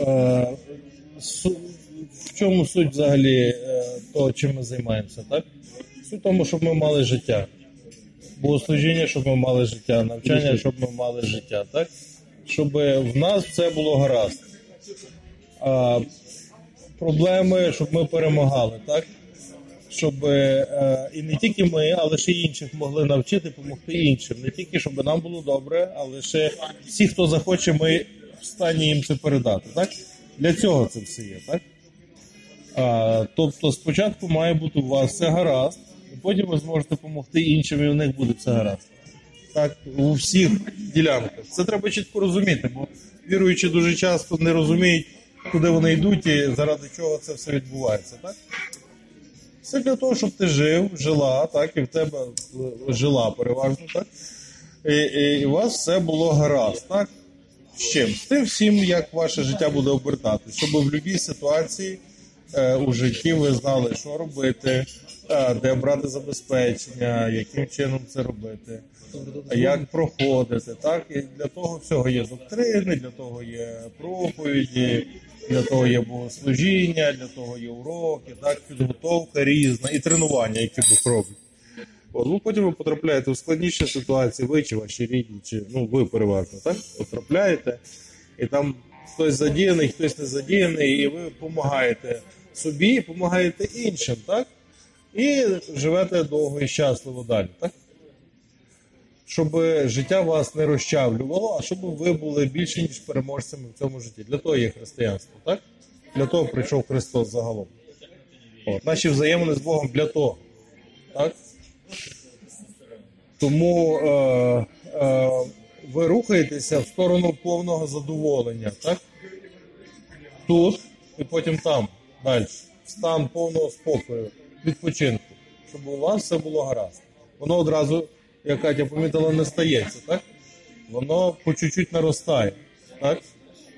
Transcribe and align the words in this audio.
Е, 0.00 0.46
В 2.12 2.34
чому 2.34 2.66
суть 2.66 2.90
взагалі 2.90 3.38
е, 3.42 3.84
того, 4.12 4.32
чим 4.32 4.54
ми 4.54 4.62
займаємося, 4.62 5.24
так? 5.30 5.44
Суть 6.10 6.20
в 6.20 6.22
тому, 6.22 6.44
щоб 6.44 6.62
ми 6.62 6.74
мали 6.74 7.04
життя. 7.04 7.46
Богослужіння, 8.40 9.06
щоб 9.06 9.26
ми 9.26 9.36
мали 9.36 9.64
життя, 9.64 10.04
навчання, 10.04 10.56
щоб 10.56 10.74
ми 10.80 10.90
мали 10.90 11.22
життя, 11.22 11.64
так? 11.72 11.88
Щоб 12.46 12.72
в 12.72 13.16
нас 13.16 13.44
все 13.44 13.70
було 13.70 13.96
гаразд. 13.96 14.42
А, 15.60 16.00
проблеми, 16.98 17.72
щоб 17.72 17.94
ми 17.94 18.04
перемагали, 18.04 18.80
так? 18.86 19.06
Щоб 19.96 20.24
е, 20.24 21.10
і 21.14 21.22
не 21.22 21.36
тільки 21.36 21.64
ми, 21.64 21.90
але 21.98 22.18
ще 22.18 22.32
й 22.32 22.44
інших 22.44 22.74
могли 22.74 23.04
навчити, 23.04 23.48
допомогти 23.48 23.92
іншим. 23.92 24.36
Не 24.42 24.50
тільки 24.50 24.80
щоб 24.80 25.04
нам 25.04 25.20
було 25.20 25.42
добре, 25.42 25.92
але 25.96 26.22
ще 26.22 26.50
всі, 26.86 27.08
хто 27.08 27.26
захоче, 27.26 27.72
ми 27.72 28.06
в 28.40 28.44
стані 28.44 28.86
їм 28.86 29.02
це 29.02 29.14
передати. 29.14 29.68
Так? 29.74 29.88
Для 30.38 30.52
цього 30.52 30.86
це 30.86 31.00
все 31.00 31.22
є, 31.22 31.36
так? 31.46 31.62
А, 32.76 33.26
тобто 33.36 33.72
спочатку 33.72 34.28
має 34.28 34.54
бути 34.54 34.78
у 34.78 34.86
вас 34.86 35.12
все 35.12 35.28
гаразд, 35.28 35.78
і 36.14 36.16
потім 36.16 36.46
ви 36.46 36.58
зможете 36.58 36.90
допомогти 36.90 37.40
іншим, 37.40 37.84
і 37.84 37.88
у 37.88 37.94
них 37.94 38.16
буде 38.16 38.34
все 38.38 38.50
гаразд. 38.50 38.88
Так, 39.54 39.76
у 39.96 40.12
всіх 40.12 40.50
ділянках. 40.94 41.44
Це 41.50 41.64
треба 41.64 41.90
чітко 41.90 42.20
розуміти, 42.20 42.70
бо 42.74 42.88
віруючі 43.30 43.68
дуже 43.68 43.94
часто 43.94 44.36
не 44.40 44.52
розуміють, 44.52 45.06
куди 45.52 45.68
вони 45.68 45.92
йдуть 45.92 46.26
і 46.26 46.48
заради 46.56 46.90
чого 46.96 47.18
це 47.18 47.34
все 47.34 47.52
відбувається. 47.52 48.16
Так? 48.22 48.34
Все 49.66 49.80
для 49.80 49.96
того, 49.96 50.14
щоб 50.14 50.30
ти 50.30 50.46
жив, 50.46 50.90
жила, 50.94 51.46
так, 51.46 51.76
і 51.76 51.80
в 51.80 51.86
тебе 51.86 52.18
жила 52.88 53.30
переважно, 53.30 53.86
так? 53.94 54.06
І, 54.84 54.96
і, 54.96 55.40
і 55.40 55.46
у 55.46 55.50
вас 55.50 55.74
все 55.74 55.98
було 55.98 56.32
гаразд, 56.32 56.88
так? 56.88 57.08
З 57.76 57.82
чим? 57.82 58.14
З 58.14 58.26
тим 58.26 58.44
всім, 58.44 58.74
як 58.74 59.12
ваше 59.12 59.42
життя 59.42 59.70
буде 59.70 59.90
обертатися, 59.90 60.58
щоб 60.58 60.70
в 60.70 60.84
будь-якій 60.84 61.18
ситуації 61.18 61.98
е, 62.54 62.76
у 62.76 62.92
житті 62.92 63.32
ви 63.32 63.52
знали, 63.52 63.94
що 63.94 64.16
робити, 64.16 64.86
е, 65.30 65.54
де 65.54 65.74
брати 65.74 66.08
забезпечення, 66.08 67.28
яким 67.28 67.66
чином 67.66 68.00
це 68.08 68.22
робити, 68.22 68.80
як 69.54 69.86
проходити. 69.86 70.74
Так? 70.80 71.06
І 71.10 71.20
для 71.38 71.46
того 71.46 71.78
всього 71.78 72.08
є 72.08 72.26
доктрини, 72.26 72.96
для 72.96 73.10
того 73.10 73.42
є 73.42 73.80
проповіді, 73.98 75.06
для 75.50 75.62
того 75.62 75.86
є 75.86 76.00
богослужіння, 76.00 77.12
для 77.12 77.26
того 77.26 77.58
є 77.58 77.68
уроки, 77.68 78.32
так, 78.42 78.60
підготовка 78.68 79.44
різна 79.44 79.90
і 79.90 79.98
тренування, 79.98 80.60
які 80.60 80.80
Бог 80.80 81.14
робить. 81.14 81.36
От, 82.12 82.26
ну, 82.26 82.38
потім 82.38 82.64
ви 82.64 82.72
потрапляєте 82.72 83.30
в 83.30 83.36
складніші 83.36 83.86
ситуації, 83.86 84.48
ви 84.48 84.62
чи 84.62 84.76
ваші 84.76 85.06
рідні, 85.06 85.40
чи 85.44 85.62
ну 85.70 85.86
ви 85.86 86.06
переважно 86.06 86.58
так 86.64 86.76
потрапляєте, 86.98 87.78
і 88.38 88.46
там 88.46 88.74
хтось 89.14 89.34
задіяний, 89.34 89.88
хтось 89.88 90.18
не 90.18 90.26
задіяний, 90.26 90.92
і 90.92 91.06
ви 91.06 91.24
допомагаєте 91.24 92.22
собі, 92.54 92.96
допомагаєте 93.00 93.64
іншим, 93.74 94.16
так? 94.26 94.46
І 95.14 95.46
живете 95.76 96.24
довго 96.24 96.60
і 96.60 96.68
щасливо 96.68 97.22
далі, 97.22 97.48
так? 97.60 97.72
Щоб 99.26 99.62
життя 99.84 100.20
вас 100.20 100.54
не 100.54 100.66
розчавлювало, 100.66 101.56
а 101.60 101.62
щоб 101.62 101.78
ви 101.80 102.12
були 102.12 102.46
більше, 102.46 102.82
ніж 102.82 102.98
переможцями 102.98 103.64
в 103.74 103.78
цьому 103.78 104.00
житті. 104.00 104.24
Для 104.24 104.38
того 104.38 104.56
є 104.56 104.70
християнство, 104.70 105.40
так? 105.44 105.60
Для 106.16 106.26
того 106.26 106.44
прийшов 106.46 106.86
Христос 106.86 107.30
загалом. 107.30 107.66
От, 108.66 108.84
наші 108.84 109.08
взаємини 109.08 109.54
з 109.54 109.60
Богом 109.60 109.88
для 109.94 110.06
того. 110.06 110.36
Так? 111.14 111.34
Тому 113.38 113.98
е, 113.98 114.66
е, 114.94 115.30
ви 115.92 116.06
рухаєтеся 116.06 116.78
в 116.78 116.86
сторону 116.86 117.36
повного 117.42 117.86
задоволення, 117.86 118.72
так? 118.82 118.98
Тут 120.46 120.80
і 121.18 121.24
потім 121.24 121.58
там, 121.58 121.88
далі. 122.24 122.46
В 122.84 122.90
стан 122.90 123.28
повного 123.32 123.70
спокою, 123.70 124.30
відпочинку, 124.64 125.24
щоб 125.68 125.88
у 125.88 125.96
вас 125.96 126.22
все 126.22 126.38
було 126.38 126.64
гаразд. 126.64 127.02
Воно 127.38 127.56
одразу, 127.58 128.08
як 128.46 128.62
Катя 128.62 128.86
помітила, 128.86 129.32
не 129.32 129.44
стається, 129.44 129.98
так? 130.06 130.20
Воно 130.90 131.36
по 131.44 131.54
чуть-чуть 131.54 131.92
наростає. 131.92 132.52
Так? 133.00 133.18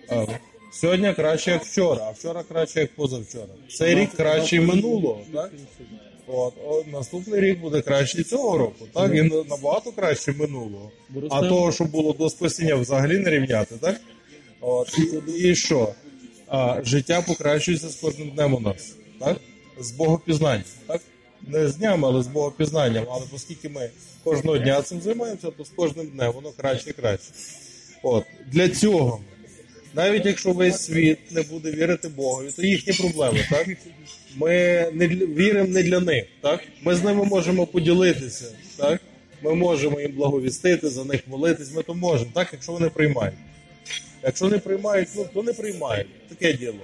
А, 0.08 0.26
Сьогодні 0.72 1.12
краще, 1.14 1.50
як 1.50 1.64
вчора, 1.64 2.04
а 2.08 2.10
вчора 2.10 2.42
краще, 2.42 2.80
як 2.80 2.94
позавчора. 2.94 3.46
Цей 3.70 3.94
рік 3.94 4.10
краще 4.16 4.60
минулого, 4.60 5.20
так? 5.34 5.52
От, 6.26 6.54
о, 6.66 6.84
наступний 6.92 7.40
рік 7.40 7.60
буде 7.60 7.80
краще 7.80 8.24
цього 8.24 8.58
року, 8.58 8.86
так? 8.94 9.14
І 9.14 9.22
набагато 9.22 9.92
краще 9.92 10.32
минулого. 10.32 10.90
А 11.30 11.48
того, 11.48 11.72
що 11.72 11.84
було 11.84 12.12
до 12.12 12.30
спасіння, 12.30 12.74
взагалі 12.74 13.18
не 13.18 13.30
рівняти, 13.30 13.74
так? 13.80 14.00
От, 14.60 14.98
і, 15.38 15.54
що? 15.54 15.94
А, 16.46 16.80
життя 16.84 17.22
покращується 17.22 17.88
з 17.88 17.94
кожним 17.94 18.30
днем 18.30 18.54
у 18.54 18.60
нас, 18.60 18.96
так? 19.20 19.36
З 19.80 19.90
богопізнанням, 19.90 20.64
так? 20.86 21.00
Не 21.48 21.68
з 21.68 21.76
днями, 21.76 22.08
але 22.08 22.22
з 22.22 22.26
богопізнанням. 22.26 23.04
Але 23.10 23.22
оскільки 23.34 23.68
ми 23.68 23.90
кожного 24.24 24.58
дня 24.58 24.82
цим 24.82 25.00
займаємося, 25.00 25.50
то 25.50 25.64
з 25.64 25.68
кожним 25.68 26.06
днем 26.06 26.32
воно 26.32 26.50
краще 26.56 26.90
і 26.90 26.92
краще. 26.92 27.32
От, 28.02 28.24
для 28.46 28.68
цього. 28.68 29.20
Навіть 29.94 30.26
якщо 30.26 30.52
весь 30.52 30.80
світ 30.84 31.18
не 31.30 31.42
буде 31.42 31.70
вірити 31.70 32.08
Богові, 32.08 32.50
то 32.56 32.62
їхні 32.62 32.92
проблеми, 32.92 33.46
так? 33.50 33.68
Ми 34.36 34.50
не 34.92 35.08
віримо 35.08 35.68
не 35.68 35.82
для 35.82 36.00
них, 36.00 36.24
так? 36.40 36.60
Ми 36.82 36.94
з 36.94 37.04
ними 37.04 37.24
можемо 37.24 37.66
поділитися, 37.66 38.44
так? 38.76 39.00
Ми 39.42 39.54
можемо 39.54 40.00
їм 40.00 40.12
благовістити, 40.12 40.88
за 40.88 41.04
них 41.04 41.20
молитись, 41.28 41.74
ми 41.74 41.82
то 41.82 41.94
можемо, 41.94 42.30
так, 42.34 42.48
якщо 42.52 42.72
вони 42.72 42.88
приймають. 42.88 43.34
Якщо 44.22 44.48
не 44.48 44.58
приймають, 44.58 45.08
ну 45.16 45.26
то 45.34 45.42
не 45.42 45.52
приймають. 45.52 46.28
Таке 46.28 46.52
діло. 46.52 46.80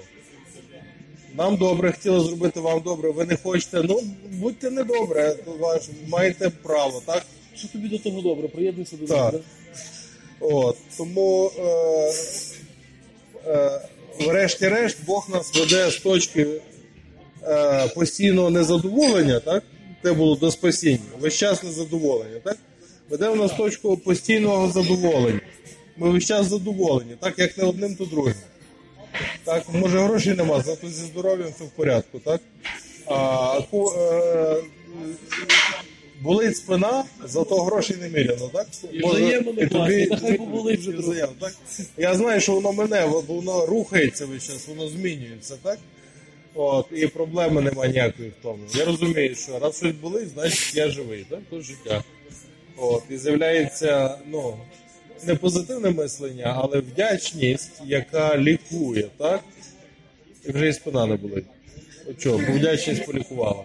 Нам 1.38 1.56
добре, 1.56 1.92
хотіли 1.92 2.20
зробити 2.20 2.60
вам 2.60 2.80
добре, 2.80 3.10
ви 3.10 3.24
не 3.24 3.36
хочете, 3.36 3.82
ну 3.82 4.02
будьте 4.30 4.70
недобре, 4.70 5.36
ваш, 5.58 5.82
маєте 6.08 6.50
право, 6.50 7.02
так? 7.06 7.26
Що 7.56 7.68
тобі 7.68 7.88
до 7.88 7.98
того 7.98 8.20
добре? 8.20 8.48
Приєднуйся 8.48 8.96
до 8.96 9.06
Так. 9.06 9.32
нас. 9.32 9.42
От, 10.40 10.76
тому, 10.96 11.50
е, 11.58 12.12
е, 13.46 13.80
врешті-решт, 14.20 14.98
Бог 15.06 15.28
нас 15.30 15.54
веде 15.54 15.90
з 15.90 15.96
точки 15.96 16.46
е, 17.42 17.88
постійного 17.88 18.50
незадоволення, 18.50 19.40
так? 19.40 19.62
Те 20.02 20.12
було 20.12 20.36
до 20.36 20.50
спасіння, 20.50 20.98
весь 21.20 21.34
час 21.34 21.62
незадоволення, 21.62 22.40
так? 22.44 22.58
Веде 23.10 23.28
в 23.28 23.36
нас 23.36 23.52
точку 23.52 23.96
постійного 23.96 24.70
задоволення. 24.72 25.40
Ми 25.96 26.10
весь 26.10 26.24
час 26.24 26.46
задоволені, 26.46 27.16
так 27.20 27.38
як 27.38 27.58
не 27.58 27.64
одним, 27.64 27.96
то 27.96 28.04
другим. 28.04 28.34
Так, 29.44 29.64
може 29.72 29.98
грошей 29.98 30.34
нема, 30.34 30.60
зато 30.60 30.88
зі 30.88 31.04
здоров'ям 31.04 31.48
все 31.54 31.64
в 31.64 31.68
порядку, 31.70 32.18
так? 32.18 32.40
А, 33.06 33.60
ку- 33.70 33.92
е, 33.98 34.56
болить 36.22 36.56
спина, 36.56 37.04
зато 37.24 37.62
грошей 37.62 37.96
не 38.00 38.08
міряно, 38.08 38.48
так? 38.52 38.66
І 38.92 38.98
взаємини 39.06 39.66
класні, 39.66 40.06
та 40.06 40.16
хай 40.16 40.36
поболить 40.38 40.80
вже 40.80 40.92
трохи. 40.92 41.26
так? 41.40 41.54
Я 41.96 42.14
знаю, 42.14 42.40
що 42.40 42.52
воно 42.54 42.72
мене, 42.72 43.06
бо 43.06 43.20
воно 43.20 43.66
рухається 43.66 44.26
весь 44.26 44.46
час, 44.46 44.68
воно 44.68 44.88
змінюється, 44.88 45.54
так? 45.62 45.78
От, 46.54 46.86
і 46.92 47.06
проблеми 47.06 47.60
немає 47.60 47.90
ніякої 47.92 48.28
в 48.28 48.42
тому. 48.42 48.58
Я 48.74 48.84
розумію, 48.84 49.34
що 49.34 49.58
раз 49.58 49.76
щось 49.76 49.92
болить, 49.92 50.28
значить 50.28 50.74
я 50.74 50.88
живий, 50.90 51.26
так? 51.30 51.40
То 51.50 51.60
життя. 51.60 52.02
От, 52.76 53.02
і 53.10 53.16
з'являється, 53.18 54.18
ну, 54.26 54.56
не 55.26 55.34
позитивне 55.34 55.90
мислення, 55.90 56.60
але 56.62 56.78
вдячність, 56.80 57.82
яка 57.86 58.38
лікує, 58.38 59.08
так? 59.18 59.44
І 60.48 60.52
вже 60.52 60.68
і 60.68 60.72
спина 60.72 61.06
не 61.06 61.16
болить. 61.16 61.44
От 62.06 62.20
чого, 62.20 62.38
вдячність 62.38 63.06
полікувала. 63.06 63.64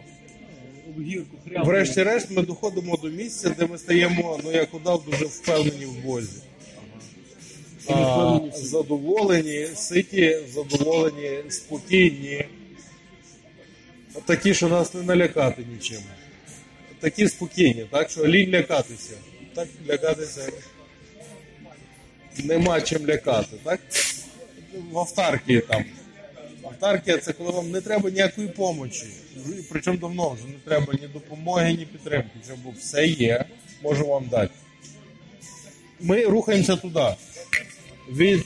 Врешті-решт 1.65 2.31
ми 2.31 2.41
доходимо 2.41 2.97
до 2.97 3.09
місця, 3.09 3.55
де 3.59 3.65
ми 3.65 3.77
стаємо, 3.77 4.39
ну 4.43 4.51
як 4.51 4.73
удав, 4.73 5.03
дуже 5.11 5.25
впевнені 5.25 5.85
в 5.85 6.05
Бозі. 6.05 6.41
А, 7.87 8.39
задоволені, 8.53 9.67
ситі, 9.75 10.37
задоволені, 10.53 11.43
спокійні. 11.49 12.45
Такі, 14.25 14.53
що 14.53 14.67
нас 14.67 14.93
не 14.93 15.01
налякати 15.01 15.65
нічим. 15.73 16.01
Такі 16.99 17.27
спокійні, 17.27 17.85
так 17.91 18.09
що 18.09 18.27
лінь 18.27 18.51
лякатися. 18.51 19.13
Так 19.55 19.67
лякатися 19.89 20.51
нема 22.43 22.81
чим 22.81 23.07
лякати, 23.07 23.57
так? 23.63 23.79
В 24.91 24.99
автаркії 24.99 25.59
там. 25.61 25.85
Автаркія 26.63 27.17
це 27.17 27.33
коли 27.33 27.51
вам 27.51 27.71
не 27.71 27.81
треба 27.81 28.09
ніякої 28.09 28.47
помочі. 28.47 29.05
Причому 29.69 29.97
давно 29.97 30.29
вже 30.29 30.45
не 30.45 30.59
треба 30.65 30.93
ні 31.01 31.07
допомоги, 31.07 31.73
ні 31.73 31.85
підтримки. 31.85 32.29
Вже 32.43 32.53
бо 32.63 32.73
все 32.79 33.07
є, 33.07 33.45
можу 33.83 34.07
вам 34.07 34.27
дати. 34.31 34.53
Ми 35.99 36.25
рухаємося 36.25 36.75
туди. 36.75 37.15
Від 38.11 38.45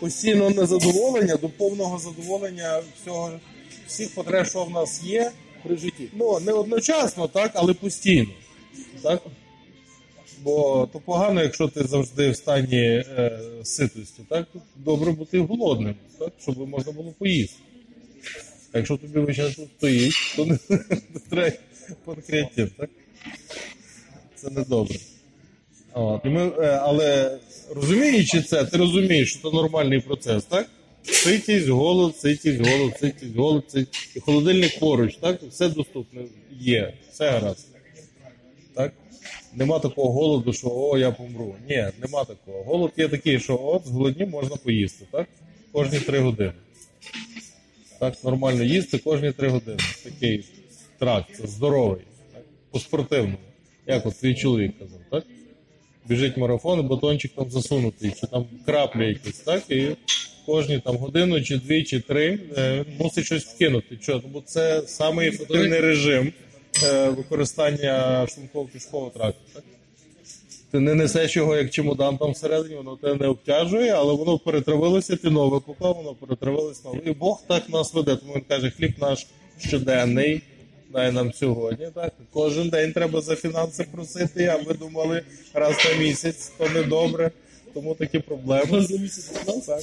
постійного 0.00 0.50
незадоволення 0.50 1.36
до 1.36 1.48
повного 1.48 1.98
задоволення 1.98 2.82
всього, 3.02 3.32
всіх 3.86 4.14
потреб, 4.14 4.46
що 4.46 4.64
в 4.64 4.70
нас 4.70 5.02
є. 5.02 5.30
при 5.62 5.76
житті. 5.76 6.08
Ну, 6.12 6.40
не 6.40 6.52
одночасно, 6.52 7.28
так, 7.28 7.50
але 7.54 7.74
постійно. 7.74 8.28
Так? 9.02 9.22
Бо 10.42 10.88
то 10.92 11.00
погано, 11.00 11.42
якщо 11.42 11.68
ти 11.68 11.84
завжди 11.84 12.30
в 12.30 12.36
стані 12.36 12.82
е, 12.82 13.40
ситості, 13.64 14.22
так? 14.28 14.46
Добре 14.76 15.12
бути 15.12 15.40
голодним, 15.40 15.94
так? 16.18 16.32
щоб 16.40 16.68
можна 16.68 16.92
було 16.92 17.14
поїсти. 17.18 17.58
А 18.72 18.78
якщо 18.78 18.96
тобі 18.96 19.34
час 19.34 19.56
тут 19.56 19.68
стоїть, 19.78 20.14
то 20.36 20.46
не, 20.46 20.58
не 21.14 21.20
треба 21.30 21.56
панкреатин, 22.04 22.70
так? 22.76 22.90
Це 24.34 24.50
не 24.50 24.64
добре. 24.64 24.96
От, 25.92 26.20
і 26.24 26.28
ми, 26.28 26.52
е, 26.58 26.80
але 26.82 27.38
розуміючи 27.74 28.42
це, 28.42 28.64
ти 28.64 28.76
розумієш, 28.76 29.30
що 29.30 29.50
це 29.50 29.56
нормальний 29.56 30.00
процес, 30.00 30.44
так? 30.44 30.68
Ситість, 31.02 31.68
голод, 31.68 32.16
ситість, 32.16 32.60
голод, 32.60 32.92
ситість, 33.00 33.36
голод, 33.36 33.64
ситість. 33.68 34.16
І 34.16 34.20
холодильник 34.20 34.78
поруч, 34.78 35.16
так? 35.16 35.42
Все 35.42 35.68
доступне 35.68 36.22
є, 36.60 36.94
все 37.12 37.30
гаразд. 37.30 37.66
Нема 39.54 39.78
такого 39.78 40.12
голоду, 40.12 40.52
що 40.52 40.68
о, 40.74 40.98
я 40.98 41.10
помру. 41.10 41.54
Ні, 41.68 41.86
нема 42.02 42.24
такого. 42.24 42.62
Голод 42.62 42.92
є 42.96 43.08
такий, 43.08 43.40
що 43.40 43.60
от 43.62 43.86
з 43.86 43.90
голодні 43.90 44.26
можна 44.26 44.56
поїсти, 44.56 45.06
так? 45.12 45.28
Кожні 45.72 45.98
три 46.00 46.18
години. 46.18 46.52
Так, 48.00 48.24
нормально 48.24 48.62
їсти 48.62 48.98
кожні 48.98 49.32
три 49.32 49.48
години. 49.48 49.78
Такий 50.04 50.44
тракт, 50.98 51.46
здоровий, 51.46 52.02
по-спортивному. 52.70 53.38
Як 53.86 54.06
от 54.06 54.20
твій 54.20 54.34
чоловік 54.34 54.78
казав, 54.78 55.00
так? 55.10 55.24
Біжить 56.08 56.36
марафон, 56.36 56.86
батончик 56.88 57.32
там 57.34 57.50
засунутий, 57.50 58.12
чи 58.20 58.26
там 58.26 58.46
краплі 58.66 59.06
якісь, 59.06 59.38
так? 59.38 59.70
І 59.70 59.88
кожні 60.46 60.78
там 60.78 60.96
годину, 60.96 61.42
чи 61.42 61.56
дві, 61.56 61.84
чи 61.84 62.00
три 62.00 62.38
е, 62.56 62.84
мусить 62.98 63.24
щось 63.24 63.44
вкинути. 63.44 63.96
Чого? 63.96 64.22
Бо 64.32 64.40
це 64.40 64.82
самий 64.86 65.28
ефективний 65.28 65.80
режим 65.80 66.32
використання 67.16 68.26
шлунково 68.26 68.68
кишкового 68.72 69.10
тракту. 69.10 69.40
Так? 69.54 69.64
Ти 70.70 70.80
не 70.80 70.94
несеш 70.94 71.36
його 71.36 71.56
як 71.56 71.70
чемодан 71.70 72.18
там 72.18 72.32
всередині, 72.32 72.74
воно 72.74 72.96
тебе 72.96 73.14
не 73.14 73.26
обтяжує, 73.26 73.92
але 73.92 74.14
воно 74.14 74.38
перетравилося, 74.38 75.16
ти 75.16 75.30
нове 75.30 75.60
поклав, 75.60 75.96
воно 75.96 76.14
перетравилось 76.14 76.84
нове. 76.84 77.00
І 77.04 77.10
Бог 77.10 77.42
так 77.48 77.68
нас 77.68 77.94
веде. 77.94 78.16
Тому 78.16 78.34
він 78.34 78.42
каже, 78.48 78.70
хліб 78.70 78.92
наш 79.00 79.26
щоденний, 79.58 80.42
дай 80.92 81.12
нам 81.12 81.32
сьогодні. 81.32 81.86
Так? 81.94 82.12
Кожен 82.32 82.68
день 82.68 82.92
треба 82.92 83.20
за 83.20 83.36
фінанси 83.36 83.86
просити, 83.92 84.46
а 84.46 84.56
ви 84.56 84.74
думали 84.74 85.22
раз 85.54 85.76
на 85.84 86.04
місяць, 86.04 86.52
то 86.58 86.68
не 86.68 86.82
добре, 86.82 87.30
тому 87.74 87.94
такі 87.94 88.18
проблеми. 88.18 88.66
Раз 88.72 88.86
за 88.86 88.98
місяць 88.98 89.30
Так. 89.66 89.80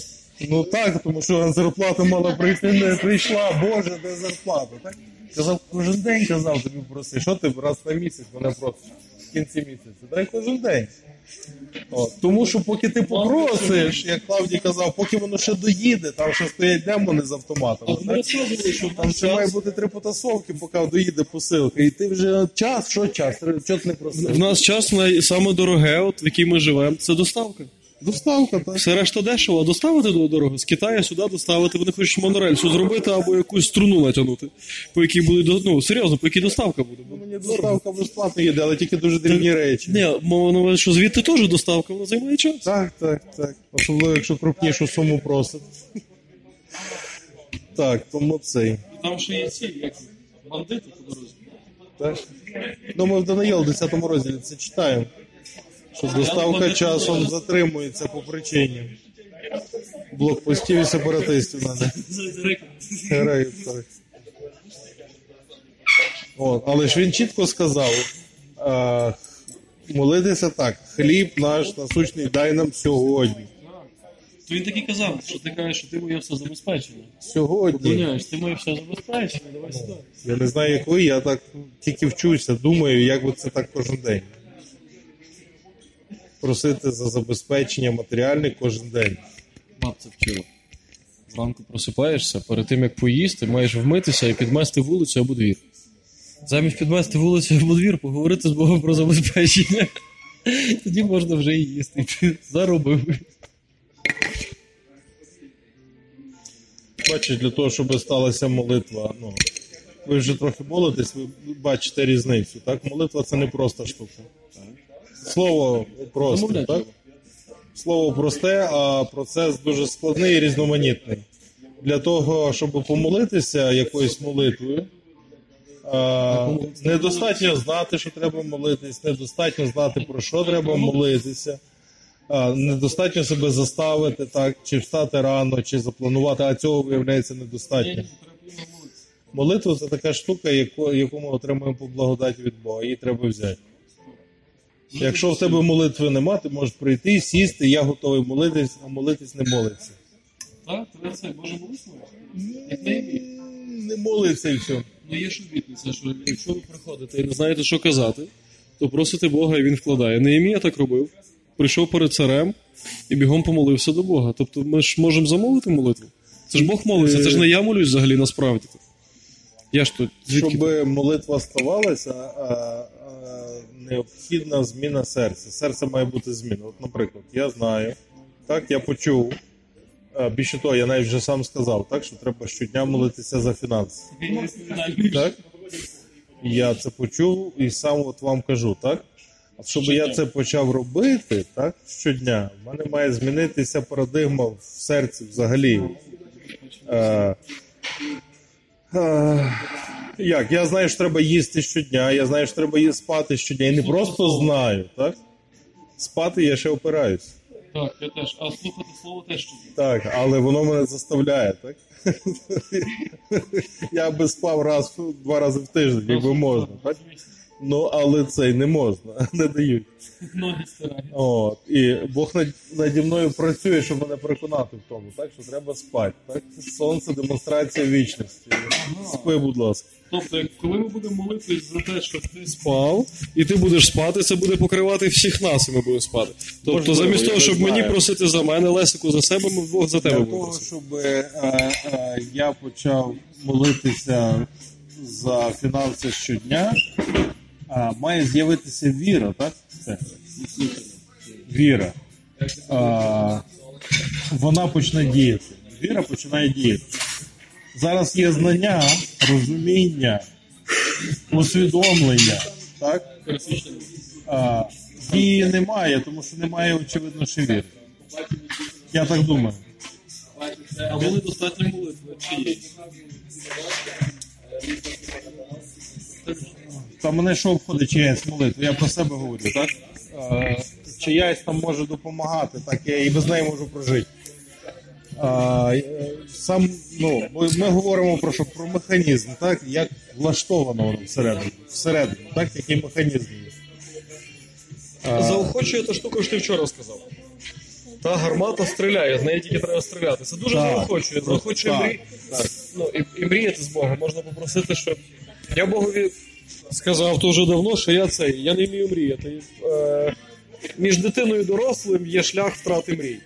Ну 0.50 0.64
так, 0.64 1.04
тому 1.04 1.22
що 1.22 1.52
зарплата 1.52 2.04
мала 2.04 2.36
прийти, 2.36 2.72
не 2.74 2.96
прийшла. 2.96 3.52
Боже, 3.62 4.00
де 4.04 4.16
зарплата? 4.16 4.76
Так? 4.84 4.96
Казав, 5.36 5.60
кожен 5.72 6.02
день 6.02 6.26
казав 6.26 6.64
тобі 6.64 6.80
проси. 6.94 7.20
Що 7.20 7.36
ти 7.36 7.54
раз 7.64 7.78
на 7.86 7.94
місяць 7.94 8.26
мене 8.34 8.56
просиш 8.60 8.82
в 9.30 9.34
кінці 9.34 9.60
місяця? 9.60 10.06
Дай 10.12 10.26
кожен 10.32 10.58
день. 10.58 10.88
От. 11.92 12.12
Тому 12.22 12.46
що 12.46 12.62
поки 12.62 12.90
ти 12.90 13.04
попросиш, 13.04 14.06
як 14.06 14.26
Клавдій 14.28 14.58
казав, 14.58 14.96
поки 14.96 15.18
воно 15.18 15.38
ще 15.38 15.54
доїде, 15.54 16.12
там 16.12 16.34
ще 16.34 16.48
стоять 16.48 16.84
демони 16.84 17.22
з 17.22 17.32
А 17.32 17.36
автоматами. 17.36 17.98
ми 18.04 18.14
Так? 18.16 18.26
що 18.74 18.92
Там 18.98 19.12
ще 19.12 19.34
має 19.34 19.48
бути 19.48 19.72
три 19.72 19.88
потасовки, 19.88 20.54
поки 20.54 20.88
доїде 20.92 21.24
посилка. 21.24 21.84
І 21.84 21.90
ти 21.90 22.08
вже 22.08 22.48
час, 22.54 22.90
що 22.90 23.08
час? 23.08 23.40
Чого 23.40 23.80
ти 23.80 23.80
не 23.86 23.94
В 24.34 24.40
нас 24.40 24.62
час 24.62 24.92
най... 24.92 25.22
саме 25.22 25.54
дороге, 25.54 26.00
от, 26.00 26.24
в 26.24 26.26
якій 26.26 26.46
ми 26.46 26.60
живемо, 26.60 26.96
це 26.96 27.16
доставка. 27.16 27.64
Доставка, 28.06 28.60
так. 28.60 28.76
Все 28.76 28.96
решта 28.96 29.22
дешево, 29.22 29.62
а 29.62 29.64
доставити 29.64 30.12
до 30.12 30.28
дорого. 30.28 30.58
З 30.58 30.66
Китаю 30.66 31.04
сюди 31.04 31.24
доставити, 31.32 31.78
вони 31.78 31.92
хочуть 31.92 32.24
монорельсу 32.24 32.70
зробити 32.70 33.12
або 33.12 33.36
якусь 33.36 33.68
струну 33.68 34.06
натягнути, 34.06 34.48
по 34.94 35.02
якій 35.02 35.22
буде 35.22 35.62
ну, 35.66 35.82
серйозно, 35.82 36.18
по 36.18 36.28
якій 36.28 36.42
доставка 36.42 36.84
буде. 36.84 37.04
Бо- 37.10 37.18
Мені 37.18 37.38
доставка 37.38 37.92
безплатно 37.92 38.42
їде, 38.44 38.62
але 38.62 38.76
тільки 38.76 38.98
дуже 38.98 39.20
дрібні 39.20 39.54
речі. 39.54 39.92
Ні, 39.92 40.08
мова 40.22 40.52
на 40.52 40.60
увазі, 40.60 40.78
що 40.78 40.92
звідти 40.92 41.22
теж 41.22 41.48
доставка, 41.48 41.94
вона 41.94 42.06
займає 42.06 42.38
час. 42.38 42.56
Так, 42.64 42.92
так, 43.00 43.22
так. 43.38 43.56
Особливо, 43.72 44.16
якщо 44.16 44.38
крупнішу 44.38 44.88
суму 44.88 45.22
просить. 45.24 45.62
Так, 47.76 48.06
тому 48.12 48.40
цей. 48.44 48.76
там 49.04 49.20
ще 49.20 49.34
є 49.34 49.50
ці, 49.50 49.74
як 49.84 49.94
бандити 50.50 50.90
по 50.98 51.14
дорозі. 51.14 51.32
Так. 51.98 52.18
Ну, 52.96 53.06
ми 53.06 53.20
в 53.20 53.24
Даниїл 53.24 53.62
в 53.62 53.66
10 53.66 53.94
розділі 53.94 54.38
це 54.44 54.56
читаємо. 54.56 55.06
Що 55.98 56.08
доставка 56.08 56.74
часом 56.74 57.28
затримується 57.28 58.08
по 58.08 58.22
причині. 58.22 58.90
Блокпостів 60.14 60.78
і 60.78 60.86
сепаратистів. 60.86 61.62
Героїв. 63.10 63.54
От, 66.38 66.64
але 66.68 66.88
ж 66.88 67.00
він 67.00 67.12
чітко 67.12 67.48
сказав: 67.48 67.92
а, 68.58 69.14
молитися 69.90 70.50
так: 70.50 70.78
хліб 70.96 71.32
наш 71.38 71.78
насущний 71.78 72.26
дай 72.26 72.54
нам 72.54 72.74
сьогодні. 72.74 73.46
То 74.50 74.56
він 74.56 74.64
так 74.64 74.78
і 74.78 74.82
казав, 74.82 75.20
що 75.26 75.40
ти 75.40 75.50
кажеш, 75.50 75.78
що 75.78 75.88
ти 75.88 76.00
моє 76.00 76.18
все 76.18 76.36
забезпечення. 76.36 77.04
Сьогодні. 77.20 77.80
Поклоняєш, 77.80 78.26
ти 78.26 78.38
моє 78.38 78.56
все 78.56 78.76
забезпечення, 78.76 79.52
давай 79.54 79.74
сюди. 79.74 79.94
Я 80.26 80.36
не 80.36 80.48
знаю, 80.48 80.74
як 80.74 80.88
ви, 80.88 81.04
я 81.04 81.22
так 81.22 81.42
тільки 81.80 82.06
вчуся, 82.06 82.54
думаю, 82.54 83.06
як 83.06 83.26
би 83.26 83.32
це 83.32 83.50
так 83.50 83.70
кожен 83.74 83.98
день. 83.98 84.22
Просити 86.46 86.92
за 86.92 87.10
забезпечення 87.10 87.92
матеріальне 87.92 88.56
кожен 88.60 88.90
день. 88.90 89.18
Бабця 89.82 90.10
вчила. 90.18 90.44
Зранку 91.30 91.64
просипаєшся, 91.64 92.40
перед 92.40 92.68
тим 92.68 92.84
як 92.84 92.96
поїсти, 92.96 93.48
маєш 93.48 93.76
вмитися 93.76 94.28
і 94.28 94.34
підмести 94.34 94.82
вулицю 94.82 95.20
або 95.20 95.34
двір. 95.34 95.56
Замість 96.48 96.78
підмести 96.78 97.18
вулицю 97.18 97.56
або 97.56 97.76
двір, 97.76 97.98
поговорити 97.98 98.50
з 98.50 98.52
Богом 98.52 98.82
про 98.82 98.94
забезпечення. 98.94 99.88
Тоді 100.84 101.04
можна 101.04 101.36
вже 101.36 101.58
і 101.58 101.64
їсти. 101.64 102.38
Заробив. 102.52 103.20
Бачиш, 107.10 107.38
для 107.38 107.50
того, 107.50 107.70
щоб 107.70 108.00
сталася 108.00 108.48
молитва. 108.48 109.14
Ну, 109.22 109.34
ви 110.08 110.18
вже 110.18 110.36
трохи 110.36 110.64
молитесь, 110.64 111.16
ви 111.16 111.28
бачите 111.62 112.06
різницю. 112.06 112.60
Так? 112.66 112.86
Молитва 112.86 113.24
це 113.24 113.36
не 113.36 113.48
проста 113.48 113.86
штука. 113.86 114.24
Слово 115.26 115.86
просте, 116.14 116.64
так? 116.64 116.84
Слово 117.76 118.14
просте, 118.14 118.70
а 118.72 119.04
процес 119.04 119.60
дуже 119.60 119.88
складний 119.88 120.36
і 120.36 120.40
різноманітний. 120.40 121.18
Для 121.82 122.00
того, 122.00 122.54
щоб 122.54 122.84
помолитися 122.88 123.72
якоюсь 123.72 124.22
молитвою, 124.22 124.86
недостатньо 126.84 127.56
знати, 127.56 127.98
що 127.98 128.12
треба 128.12 128.44
молитись, 128.44 129.04
недостатньо 129.04 129.68
знати, 129.68 130.02
про 130.02 130.22
що 130.22 130.44
треба 130.44 130.76
молитися. 130.76 131.60
Недостатньо 132.56 133.24
себе 133.24 133.52
заставити, 133.52 134.26
так, 134.26 134.58
чи 134.64 134.78
встати 134.78 135.22
рано, 135.22 135.62
чи 135.62 135.80
запланувати, 135.80 136.44
а 136.44 136.56
цього 136.56 136.82
виявляється 136.82 137.34
недостатньо. 137.34 138.04
Молитва 139.34 139.76
це 139.76 139.88
така 139.88 140.14
штука, 140.14 140.50
яку, 140.50 140.94
яку 140.94 141.20
ми 141.20 141.28
отримуємо 141.28 141.78
по 141.80 141.88
благодаті 141.88 142.42
від 142.42 142.64
Бога, 142.64 142.84
її 142.84 142.96
треба 142.96 143.28
взяти. 143.28 143.58
Якщо 145.02 145.32
в 145.32 145.40
тебе 145.40 145.62
молитви 145.62 146.10
нема, 146.10 146.38
ти 146.38 146.50
можеш 146.50 146.76
прийти, 146.80 147.22
сісти, 147.22 147.70
я 147.70 147.82
готовий 147.82 148.22
молитись, 148.22 148.78
а 148.86 148.88
молитись 148.88 149.36
не 149.36 149.44
молиться. 149.44 149.92
Так, 150.68 150.88
тебе 150.92 151.16
це 151.16 151.28
Боже 151.28 151.54
молитва? 151.62 151.94
Як 152.72 152.84
на 152.84 152.92
ім'я. 152.92 153.22
Не 153.68 153.98
молиться 153.98 154.50
і 154.50 154.58
все. 154.58 154.84
Ну 155.12 155.18
є 155.18 155.30
ж 155.30 155.44
обітниця, 155.52 155.94
що 155.94 156.14
якщо 156.26 156.54
ви 156.54 156.62
приходите 156.70 157.22
і 157.22 157.24
не 157.24 157.34
знаєте, 157.34 157.64
що 157.64 157.80
казати, 157.80 158.22
то 158.80 158.90
просите 158.90 159.30
Бога, 159.30 159.58
і 159.58 159.64
він 159.64 159.76
вкладає. 159.76 160.20
Неємія 160.20 160.60
так 160.60 160.78
робив. 160.78 161.10
Прийшов 161.58 161.92
перед 161.92 162.14
царем 162.14 162.54
і 163.10 163.16
бігом 163.16 163.44
помолився 163.44 163.92
до 163.92 164.04
Бога. 164.04 164.34
Тобто 164.38 164.64
ми 164.64 164.82
ж 164.82 165.02
можемо 165.02 165.28
замовити 165.28 165.70
молитву. 165.70 166.06
Це 166.48 166.58
ж 166.58 166.66
Бог 166.66 166.82
молиться, 166.86 167.24
це 167.24 167.30
ж 167.30 167.38
не 167.38 167.48
я 167.48 167.62
молюсь 167.62 167.88
взагалі 167.88 168.18
насправді. 168.18 168.68
Я 169.72 169.86
ж 169.86 169.98
тут 169.98 170.10
звідки? 170.26 170.50
Щоб 170.50 170.88
молитва 170.88 171.40
ставалася, 171.40 172.14
а, 172.38 172.44
а, 172.44 172.86
необхідна 173.80 174.64
зміна 174.64 175.06
серця. 175.06 175.52
Серце 175.52 175.86
має 175.86 176.06
бути 176.06 176.34
зміна. 176.34 176.66
От, 176.66 176.82
наприклад, 176.82 177.24
я 177.34 177.50
знаю, 177.50 177.94
так, 178.48 178.72
я 178.72 178.80
почув. 178.80 179.34
Більше 180.32 180.58
того, 180.62 180.76
я 180.76 180.86
навіть 180.86 181.08
вже 181.08 181.22
сам 181.22 181.44
сказав, 181.44 181.88
так, 181.90 182.04
що 182.04 182.16
треба 182.16 182.48
щодня 182.48 182.86
молитися 182.86 183.42
за 183.42 183.54
фінанси. 183.54 184.04
Так? 185.14 185.34
Я 186.44 186.76
це 186.76 186.90
почув 186.90 187.54
і 187.58 187.70
сам 187.70 188.02
от 188.02 188.22
вам 188.22 188.42
кажу, 188.42 188.78
так? 188.82 189.06
А 189.58 189.64
щоб 189.64 189.84
я 189.84 190.10
це 190.10 190.26
почав 190.26 190.72
робити, 190.72 191.46
так, 191.54 191.76
щодня, 191.88 192.50
в 192.64 192.68
мене 192.68 192.86
має 192.92 193.14
змінитися 193.14 193.82
парадигма 193.82 194.46
в 194.46 194.58
серці 194.62 195.26
взагалі. 195.32 195.82
Е, 198.96 199.54
як? 200.18 200.52
Я 200.52 200.66
знаю, 200.66 200.90
що 200.90 200.98
треба 200.98 201.22
їсти 201.22 201.62
щодня, 201.62 202.12
я 202.12 202.26
знаю, 202.26 202.48
що 202.48 202.56
треба 202.56 202.94
спати 202.94 203.38
щодня. 203.38 203.66
Я 203.66 203.72
не 203.72 203.84
просто 203.84 204.30
знаю, 204.30 204.90
так? 204.98 205.16
Спати 205.98 206.44
я 206.44 206.58
ще 206.58 206.70
опираюсь. 206.70 207.36
Так, 207.74 207.96
я 208.02 208.10
теж. 208.10 208.38
А 208.40 208.52
слухати 208.52 208.90
слово 209.02 209.26
теж. 209.30 209.48
Так, 209.76 210.14
але 210.18 210.40
воно 210.40 210.64
мене 210.64 210.86
заставляє, 210.86 211.54
так? 211.62 211.76
Я 213.92 214.12
би 214.12 214.28
спав 214.28 214.62
раз, 214.62 214.96
два 215.24 215.40
рази 215.40 215.60
в 215.60 215.68
тиждень, 215.68 216.06
якби 216.10 216.34
можна, 216.34 216.68
так? 216.84 216.98
Ну, 217.62 217.82
але 217.82 218.24
це 218.24 218.50
й 218.50 218.54
не 218.54 218.66
можна, 218.66 219.28
не 219.34 219.48
дають. 219.48 219.84
Ноги 220.34 220.64
стирають. 220.68 221.06
От, 221.14 221.58
і 221.70 221.96
Бог 222.14 222.32
над, 222.36 222.48
наді 222.74 223.02
мною 223.02 223.32
працює, 223.32 223.82
щоб 223.82 224.02
мене 224.02 224.18
переконати 224.18 224.78
в 224.78 224.80
тому, 224.90 225.04
так, 225.18 225.30
що 225.40 225.52
треба 225.52 225.76
спати. 225.76 226.14
Так? 226.28 226.44
Сонце 226.78 227.14
демонстрація 227.14 227.86
вічності. 227.86 228.52
Спи, 229.14 229.38
будь 229.38 229.58
ласка. 229.58 229.90
Тобто, 230.12 230.44
коли 230.62 230.78
ми 230.78 230.88
будемо 230.88 231.24
молитись 231.24 231.74
за 231.74 231.80
те, 231.80 232.02
щоб 232.02 232.22
ти 232.22 232.48
спав, 232.48 233.08
і 233.36 233.46
ти 233.46 233.56
будеш 233.56 233.86
спати, 233.88 234.22
це 234.22 234.36
буде 234.36 234.58
покривати 234.58 235.08
всіх 235.08 235.42
нас, 235.42 235.68
і 235.70 235.72
ми 235.72 235.78
будемо 235.78 236.02
спати. 236.02 236.32
Тобто, 236.66 236.80
Можливо, 236.90 236.96
замість 236.96 237.26
того, 237.28 237.40
щоб 237.40 237.60
мені 237.62 237.84
просити 237.84 238.28
за 238.28 238.44
мене, 238.44 238.70
Лесику 238.70 239.12
за 239.12 239.22
себе, 239.22 239.50
ми 239.50 239.62
вдвох 239.62 239.90
за 239.90 240.00
тебе 240.00 240.20
Для 240.20 240.26
того, 240.26 240.44
просити. 240.44 240.66
щоб 240.66 240.96
е, 240.96 241.32
е, 241.86 242.22
я 242.34 242.52
почав 242.52 243.16
молитися 243.44 244.48
за 245.04 245.52
фінанси 245.52 246.12
щодня, 246.12 246.74
е, 247.70 247.92
має 248.00 248.26
з'явитися 248.26 248.92
віра, 248.92 249.34
так? 249.38 249.54
Це. 249.86 249.98
Віра. 251.52 251.94
Е, 252.42 253.42
вона 254.32 254.68
почне 254.68 255.06
діяти. 255.06 255.46
Віра 255.84 256.02
починає 256.02 256.50
діяти. 256.50 256.84
Зараз 257.76 258.16
є 258.16 258.32
знання, 258.32 258.84
розуміння, 259.30 260.20
усвідомлення, 261.32 262.42
так? 262.80 263.20
А, 264.28 264.64
дії 265.12 265.46
немає, 265.46 266.00
тому 266.00 266.24
що 266.24 266.38
немає, 266.38 266.74
очевидно, 266.74 267.26
ще 267.26 267.42
віри. 267.42 267.64
Я 268.94 269.06
так 269.06 269.24
думаю. 269.24 269.56
Або 270.92 271.02
недостатньо 271.12 271.70
молитви, 271.70 272.16
чи 272.20 272.36
є. 272.36 272.56
Та 277.02 277.12
мене 277.12 277.36
що 277.36 277.50
обходить 277.50 277.90
чиясь 277.90 278.26
молитва? 278.26 278.64
Я 278.64 278.74
про 278.74 278.88
себе 278.88 279.16
говорю, 279.16 279.44
так? 279.54 279.70
Е, 280.32 280.64
чиясь 281.00 281.40
там 281.46 281.60
може 281.60 281.86
допомагати, 281.86 282.60
так 282.66 282.80
я 282.86 283.04
і 283.04 283.10
без 283.10 283.26
неї 283.26 283.44
можу 283.44 283.68
прожити. 283.68 284.08
Е, 285.24 285.84
сам, 286.34 286.70
ну, 287.00 287.28
ми, 287.58 287.70
говоримо 287.70 288.18
про 288.18 288.32
що? 288.32 288.46
Про 288.46 288.68
механізм, 288.68 289.30
так? 289.40 289.62
Як 289.68 289.90
влаштовано 290.16 290.84
воно 290.84 290.98
всередині, 291.06 291.52
всередині, 291.68 292.32
так? 292.36 292.50
Який 292.56 292.84
механізм 292.84 293.18
є. 293.20 293.52
Заохочує 295.06 295.84
та 295.84 295.94
штука, 295.94 296.22
що 296.22 296.32
ти 296.32 296.38
вчора 296.38 296.68
сказав. 296.68 297.00
Та 298.04 298.16
гармата 298.16 298.66
стріляє, 298.66 299.20
з 299.20 299.24
неї 299.24 299.40
тільки 299.40 299.60
треба 299.60 299.82
стріляти. 299.82 300.24
Це 300.24 300.38
дуже 300.38 300.56
Так. 300.56 300.72
заохочує. 300.72 301.22
Заохочує 301.22 301.74
Так, 301.74 301.86
мрій... 301.86 302.00
так. 302.32 302.46
ну, 302.76 302.92
і, 302.94 303.22
і 303.22 303.26
мріяти 303.26 303.64
з 303.64 303.68
Богом. 303.68 303.98
Можна 304.00 304.22
попросити, 304.22 304.76
щоб. 304.76 304.98
Я 305.56 305.66
Богові 305.66 306.12
сказав 306.72 307.20
вже 307.24 307.46
давно, 307.46 307.78
що 307.78 307.92
я 307.92 308.08
цей, 308.08 308.42
я 308.42 308.54
не 308.54 308.66
вмію 308.66 308.88
мріяти. 308.88 309.42
Е, 309.64 310.16
між 310.78 310.98
дитиною 310.98 311.42
і 311.42 311.46
дорослим 311.46 312.08
є 312.08 312.24
шлях 312.24 312.56
втрати 312.56 312.94
мрій. 312.94 313.18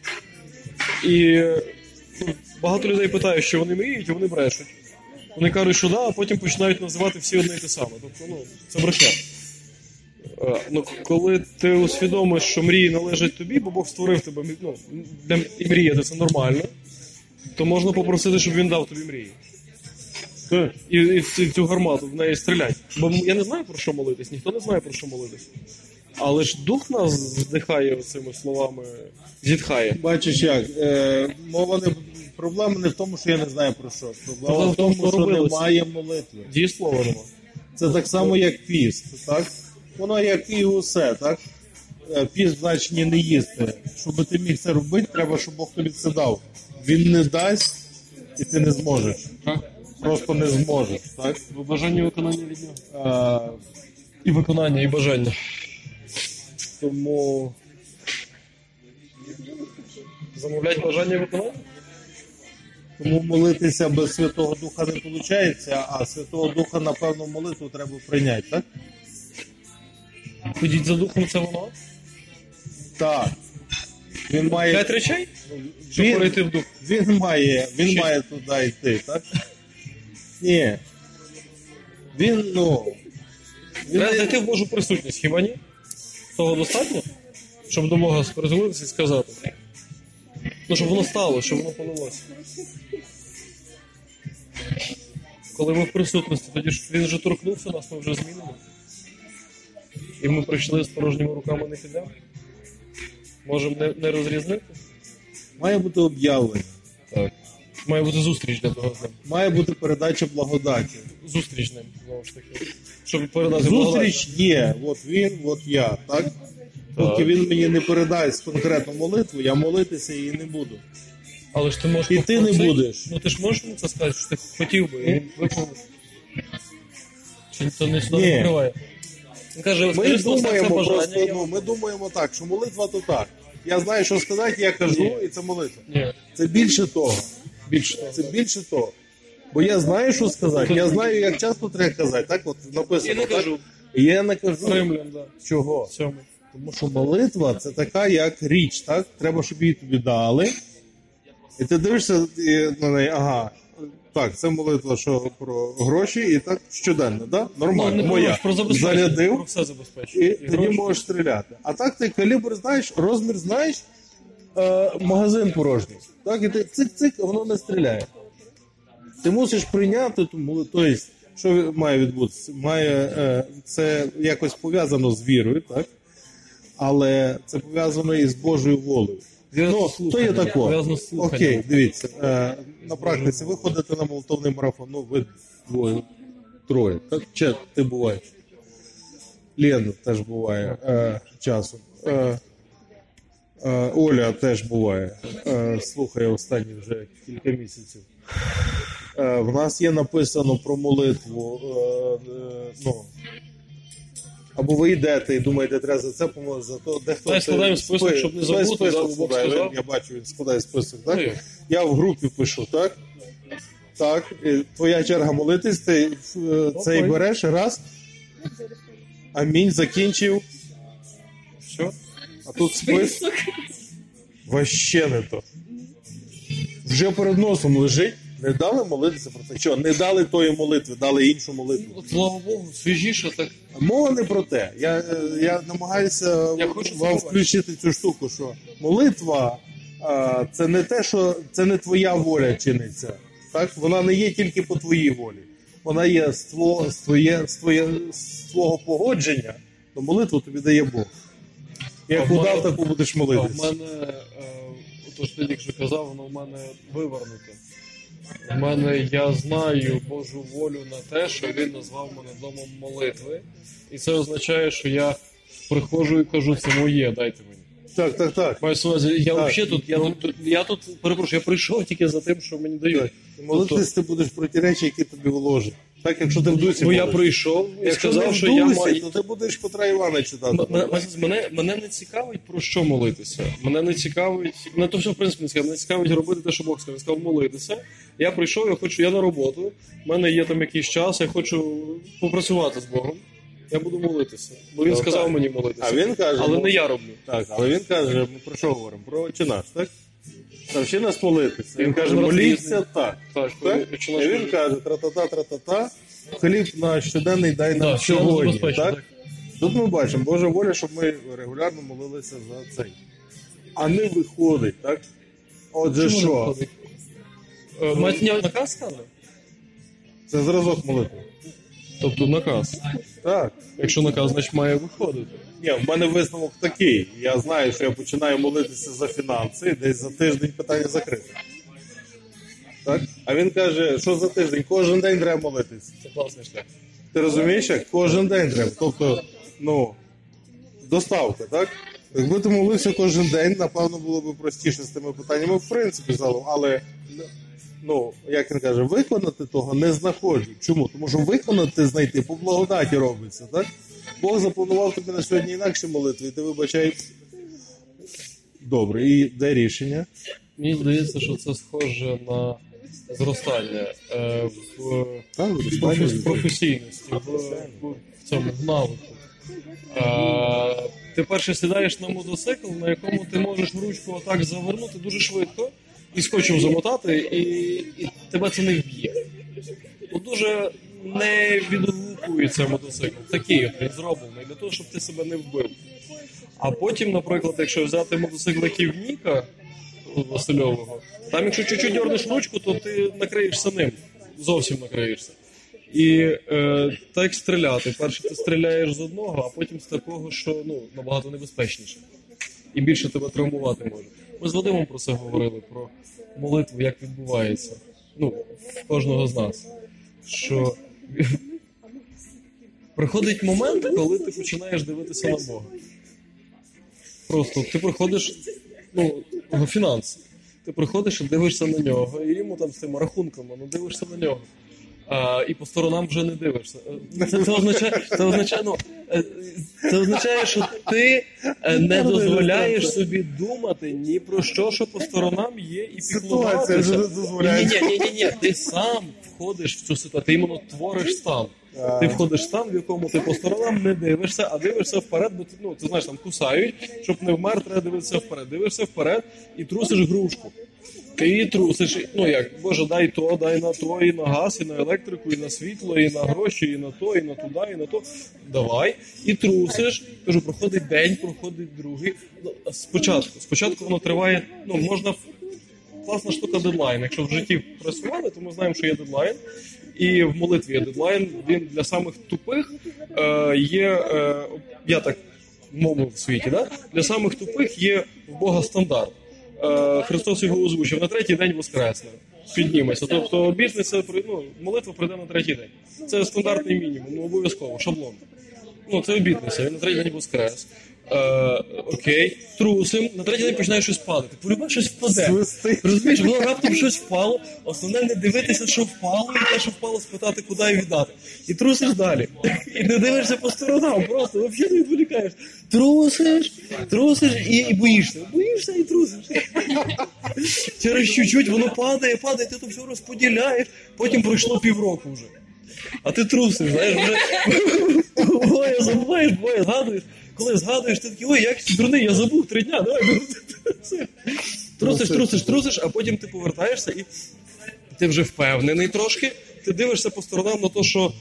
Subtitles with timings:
[1.04, 1.44] І
[2.22, 4.68] ну, багато людей питають, що вони мріють, а вони брешуть.
[5.36, 7.92] Вони кажуть, що да, а потім починають називати всі одне і те саме.
[8.02, 9.08] Тобто, ну, це брехня.
[10.42, 14.76] Е, Ну, коли ти усвідомиш, що мрії належать тобі, бо Бог створив тебе ну,
[15.60, 16.62] і мріяти це нормально,
[17.56, 19.32] то можна попросити, щоб він дав тобі мрії.
[20.90, 22.76] І, і в цю- гармату в неї стрілять.
[22.98, 25.48] Бо я не знаю про що молитись, ніхто не знає про що молитись.
[26.18, 28.84] Але ж дух нас вдихає цими словами,
[29.44, 29.98] зітхає.
[30.02, 31.96] Бачиш як, е, мова не
[32.36, 34.12] проблема не в тому, що я не знаю про що.
[34.26, 35.56] Проблема в тому, що робилося.
[35.56, 36.40] немає молитви.
[36.54, 37.22] Дієслова нема.
[37.76, 39.52] Це так само, як піст, так?
[39.98, 41.40] Воно як і усе, так?
[42.16, 43.74] Е, Піст в значенні не їсти.
[44.02, 46.42] Щоб ти міг це робити, треба, щоб Бог тобі це дав.
[46.88, 47.76] Він не дасть,
[48.40, 49.16] і ти не зможеш.
[50.02, 51.38] Просто не зможеш, так?
[51.56, 52.76] Бо бажання і виконання від нього.
[53.10, 53.50] А,
[54.24, 55.34] І виконання, і бажання.
[56.82, 57.54] тому
[60.36, 61.52] Замовлять бажання і виконання?
[63.04, 68.64] Тому молитися без Святого Духа не виходить, а Святого Духа, напевно, молитву треба прийняти, так?
[70.60, 71.68] Ходіть за духом, це воно.
[72.98, 73.28] Так.
[74.32, 75.28] Він має, П'ять речей?
[75.92, 76.64] Щоб він, перейти в дух.
[76.90, 79.24] він має, він має туди йти, так?
[80.42, 80.78] Ні.
[82.20, 82.96] Він, ну.
[83.90, 85.56] Він, Треба зайти в Божу присутність, хіба ні?
[86.38, 87.02] Того достатньо?
[87.70, 88.26] Щоб до Бога
[88.70, 89.54] і сказати.
[90.70, 92.22] Ну, щоб воно стало, щоб воно полилося.
[95.58, 98.50] Коли ми в присутності, тоді ж він вже торкнувся нас, ми вже змінені.
[100.22, 102.12] І ми прийшли з порожніми руками не підемо.
[103.46, 104.62] Можемо не, не розрізнити.
[105.60, 106.64] має бути об'явлення.
[107.10, 107.32] Так.
[107.88, 109.12] Має бути зустріч для того з ним.
[109.26, 110.96] Має бути передача благодаті.
[111.28, 112.66] Зустріч з ним, знову ж таки.
[113.06, 113.64] Щоб передати.
[113.64, 114.76] Зустріч є.
[114.84, 116.26] От він, от я, так?
[116.96, 120.76] Поки він мені не передасть конкретну молитву, я молитися її не буду.
[121.54, 122.68] Але ж ти можеш І ти не попросити.
[122.68, 123.08] будеш.
[123.12, 125.70] Ну ти ж можеш йому це сказати, що ти хотів би, і він виконав.
[127.58, 128.72] Чи це не сюди Ні.
[129.56, 130.98] Він каже, Ми скажи, це думаємо бажання.
[130.98, 133.28] просто, ну, ми думаємо так, що молитва то так.
[133.66, 135.82] Я знаю, що сказати, я кажу, і це молитва.
[135.88, 136.14] Ні.
[136.34, 137.16] Це більше того.
[137.70, 138.12] Більше.
[138.14, 138.92] Це більше того.
[139.54, 140.74] Бо я знаю, що сказати.
[140.74, 142.26] Я знаю, як часто треба казати.
[142.28, 143.14] Так, от написано.
[143.14, 143.60] Я не кажу.
[143.96, 144.68] І я не кажу.
[144.68, 145.26] Римлян, да.
[145.46, 145.88] Чого?
[145.92, 146.24] Сьомий.
[146.54, 149.08] Тому що молитва це така, як річ, так?
[149.18, 150.52] Треба, щоб її тобі дали.
[151.60, 153.52] І ти дивишся і на неї, ага.
[154.14, 157.48] Так, це молитва, що про гроші, і так щоденно, да?
[157.58, 157.92] Нормально.
[157.96, 158.40] Ну, не моя.
[158.44, 159.36] про- Зарядив.
[159.36, 160.26] Про все забезпечення.
[160.26, 161.56] І тоді можеш стріляти.
[161.64, 163.84] А так ти калібр знаєш, розмір знаєш,
[164.58, 165.96] е, магазин порожній.
[166.24, 168.06] Так, і ти цик-цик, воно не стріляє.
[169.24, 170.82] Ти мусиш прийняти молитву.
[170.82, 171.02] Тобто,
[171.36, 172.52] що має відбутися?
[172.56, 175.86] Має, е, це якось пов'язано з вірою, так?
[176.78, 179.18] Але це пов'язано і з Божою волею.
[179.54, 180.86] Ну, то є тако.
[181.18, 182.10] Окей, дивіться.
[182.24, 182.56] Е,
[182.88, 185.26] на практиці ви ходите на молитовний марафон, ну ви
[185.70, 186.04] двоє,
[186.68, 187.00] троє.
[187.10, 187.24] Так?
[187.34, 188.22] Чи ти буваєш?
[189.58, 191.80] Лена теж буває е, часом.
[192.06, 192.40] Е,
[193.96, 195.12] Оля теж буває.
[195.48, 198.02] Е, слухає останні вже кілька місяців.
[199.18, 201.62] Е, в нас є написано про молитву.
[201.64, 203.06] Е, е, ну,
[204.56, 207.30] Або ви йдете і думаєте, треба за це помолитися, за то дехто.
[207.30, 209.70] Це складаємо список, щоб не забути, список да, складає.
[209.74, 211.18] Я бачу, він складає список, так?
[211.18, 211.32] Ну.
[211.70, 212.98] Я в групі пишу, так?
[213.98, 217.80] Так, і твоя черга молитись, ти е, цей береш раз.
[219.34, 220.42] Амінь, закінчив.
[221.60, 221.92] Все.
[222.50, 223.34] А тут список.
[224.48, 225.44] Ваще не то.
[226.86, 228.14] Вже перед носом лежить.
[228.42, 229.60] Не дали молитися про це.
[229.60, 231.94] Що, не дали тої молитви, дали іншу молитву.
[231.96, 233.50] От, слава Богу, свіжіше так.
[233.80, 234.72] Мова не про те.
[234.80, 239.58] Я, е, я намагаюся Я хочу вам включити цю штуку, що молитва
[240.02, 243.14] а, це не те, що це не твоя воля чиниться.
[243.54, 243.78] Так?
[243.78, 245.40] Вона не є тільки по твоїй волі.
[245.84, 249.54] Вона є з твого, з твоє, з твоє, з твого погодження,
[249.94, 251.06] то молитву тобі дає Бог.
[252.10, 253.64] Як в удав, таку будеш А в молитися.
[253.64, 254.14] мене, е,
[255.18, 256.58] то що ти що казав, воно в мене
[256.94, 257.54] вивернуте.
[258.52, 263.42] В мене я знаю Божу волю на те, що він назвав мене домом молитви.
[263.92, 265.16] І це означає, що я
[265.70, 267.60] приходжу і кажу, це моє, дайте мені.
[267.96, 268.62] Так, так, так.
[268.62, 269.48] Маю увазі, я Так.
[269.52, 272.78] взагалі тут, я тут, тут, я тут, перепрошую, я прийшов тільки за тим, що мені
[272.78, 273.12] дають.
[273.44, 275.74] Молитись ти будеш про ті речі, які тобі вложать.
[276.04, 276.86] Так, якщо ти в дусі.
[276.86, 279.02] Бо я прийшов і Якщо сказав, що я маю.
[279.02, 280.58] то ти будеш Петра Івана читати.
[280.70, 280.88] Мене,
[281.18, 283.44] мене, мене не цікавить про що молитися.
[283.64, 284.54] Мене не цікавить.
[284.76, 285.66] Мене то все в принципі не цікавить.
[285.68, 287.00] Мене цікавить робити те, що Бог сказав.
[287.00, 287.78] Сказав молитися.
[288.20, 289.72] Я прийшов, я хочу, я на роботу.
[290.06, 291.78] У мене є там якийсь час, я хочу
[292.22, 293.14] попрацювати з Богом.
[293.72, 294.52] Я буду молитися.
[294.76, 295.34] Бо він Ну, сказав так.
[295.34, 295.88] мені молитися.
[295.90, 297.04] А він каже, Але ну, не я роблю.
[297.26, 299.04] Так, але він каже, ми про що говоримо?
[299.06, 299.90] Про «Отче наш, так?
[300.76, 301.76] Навчи нас молитися.
[301.84, 303.18] Він каже, моліться так.
[303.34, 303.88] Так, так?
[304.10, 305.90] І він каже, тра-та-та, тра-та-та,
[306.40, 308.60] хліб на щоденний дай нам Да, сьогодні.
[308.60, 308.76] Так?
[308.76, 309.04] так.
[309.60, 312.92] Тут ми бачимо, Божа воля, щоб ми регулярно молилися за цей.
[313.74, 315.02] А не виходить, так?
[315.72, 316.56] Отже, Чому що?
[317.82, 318.24] виходить?
[318.24, 319.04] Е, наказ сказали?
[320.28, 321.24] Це зразок молитви.
[322.02, 322.82] Тобто наказ.
[323.24, 323.52] Так.
[323.78, 325.36] Якщо наказ, значить має виходити.
[325.64, 327.08] Ні, в мене висновок такий.
[327.20, 331.34] Я знаю, що я починаю молитися за фінанси, десь за тиждень питання закрите.
[332.84, 333.02] Так?
[333.26, 334.64] А він каже, що за тиждень?
[334.70, 335.92] Кожен день треба молитися.
[336.04, 336.64] Це класний шлях.
[337.14, 338.72] Ти розумієш, як кожен день треба.
[338.80, 339.24] Тобто,
[339.60, 339.94] ну,
[340.90, 341.70] доставка, так?
[342.16, 346.44] Якби ти молився кожен день, напевно, було б простіше з тими питаннями, в принципі, залом.
[346.48, 346.82] Але,
[347.84, 350.52] ну, як він каже, виконати того не знаходжу.
[350.60, 350.88] Чому?
[350.88, 353.66] Тому що виконати знайти по благодаті робиться, так?
[354.22, 356.94] Бог запланував тобі на сьогодні інакше молитви, і ти вибачай.
[358.62, 360.06] Добре, і де рішення?
[360.58, 362.56] Мені здається, що це схоже на
[363.18, 365.06] зростання е, в
[365.38, 368.98] Так, профі- професійності, в, в, в цьому в навику.
[369.98, 375.70] Е, ти перше сідаєш на мотоцикл, на якому ти можеш ручку отак завернути дуже швидко
[376.16, 377.42] і скотчем замотати, і,
[378.04, 379.14] і тебе це не вб'є.
[380.14, 380.72] Бо дуже
[381.04, 383.22] не відгукується мотоцикл.
[383.32, 385.70] Такий він зроблений для того, щоб ти себе не вбив.
[386.58, 389.44] А потім, наприклад, якщо взяти мотоцикл, який Ніка
[390.16, 393.92] Васильового, там, якщо чуть-чуть дернеш ручку, то ти накриєшся ним.
[394.38, 395.32] Зовсім накриєшся.
[395.94, 396.20] І
[396.52, 397.96] е, так стріляти.
[398.00, 401.98] Перше ти стріляєш з одного, а потім з такого, що ну, набагато небезпечніше.
[402.74, 404.04] І більше тебе травмувати може.
[404.42, 405.90] Ми з Вадимом про це говорили, про
[406.38, 407.76] молитву, як відбувається.
[408.18, 408.34] Ну,
[408.88, 409.68] кожного з нас.
[410.26, 410.76] Що
[412.96, 415.66] приходить момент, коли ти починаєш дивитися на Бога.
[417.28, 418.40] Просто ти приходиш,
[418.94, 419.24] ну,
[419.68, 420.20] фінанси.
[420.66, 424.18] Ти приходиш і дивишся на нього, і йому там з цими рахунками, ну дивишся на
[424.18, 424.42] нього.
[425.10, 426.80] А, і по сторонам вже не дивишся.
[427.22, 428.76] Е, Це, це означає, це означає, ну,
[429.12, 429.24] е,
[429.92, 431.26] це означає, що ти
[431.64, 436.98] е, не дозволяєш собі думати ні про що, що по сторонам є, і піклуватися.
[436.98, 437.66] дозволяє.
[437.66, 441.46] Ні, ні, ні, ні, ти сам входиш в цю ситуацію, ти іменно твориш стан.
[442.00, 445.50] Ти входиш стан, в якому ти по сторонам не дивишся, а дивишся вперед, бо ти,
[445.62, 448.50] ну, ти знаєш, там кусають, щоб не вмер, треба дивитися вперед.
[448.50, 449.24] Дивишся вперед
[449.58, 450.52] і трусиш грушку.
[451.20, 454.76] Ти трусиш, ну як, боже, дай то, дай на то, і на газ, і на
[454.76, 457.86] електрику, і на світло, і на гроші, і на то, і на туди, і на
[457.86, 458.02] то.
[458.48, 458.96] Давай.
[459.26, 460.04] І трусиш.
[460.26, 462.14] Кажу, проходить день, проходить другий.
[462.44, 463.40] Ну, спочатку.
[463.40, 465.14] Спочатку воно триває, ну, можна.
[466.06, 467.02] Класна штука дедлайн.
[467.02, 469.36] Якщо в житті працювали, то ми знаємо, що є дедлайн.
[469.96, 471.30] І в молитві є дедлайн.
[471.50, 472.74] Він для самих тупих
[473.18, 473.90] е, є.
[473.90, 474.44] Е,
[474.88, 475.18] я так
[475.72, 476.68] мовив в світі, да?
[476.94, 479.12] для самих тупих є в Бога стандарт.
[479.64, 482.10] Е, Христос його озвучив на третій день воскресне.
[482.56, 483.06] Піднімеся.
[483.10, 485.70] Тобто обітниця ну, молитва прийде на третій день.
[486.08, 488.14] Це стандартний мінімум, ну обов'язково, шаблон.
[488.92, 490.68] Ну, це обітниця, він на третій день воскрес.
[491.12, 491.16] Е,
[491.86, 494.38] окей, трусим, на третій день починає щось падати.
[494.42, 495.34] Полюбе щось впаде.
[495.84, 497.42] Розумієш, воно раптом щось впало.
[497.64, 501.14] Основне не дивитися, що впало, і те, що впало, спитати, куди і віддати.
[501.48, 502.28] І трусиш далі.
[502.76, 505.34] І не дивишся по сторонам, просто взагалі не відволікаєш.
[505.72, 506.54] Трусиш,
[506.90, 508.20] трусиш і, і боїшся.
[508.34, 509.20] Боїшся і трусиш.
[510.82, 513.68] Через чуть-чуть воно падає, падає, ти то все розподіляєш,
[513.98, 515.24] потім пройшло півроку вже.
[516.04, 517.18] А ти трусиш, знаєш, вже
[518.26, 520.04] буває, забуваєш, буває, згадуєш.
[520.40, 523.02] Коли згадуєш, ти такий, ой, як дурний, я забув три дня, давай.
[523.06, 523.22] ну.
[524.80, 527.06] Трусиш, трусиш, трусиш, а потім ти повертаєшся і
[527.98, 529.32] ти вже впевнений трошки.
[529.66, 531.14] Ти дивишся по сторонам на те, що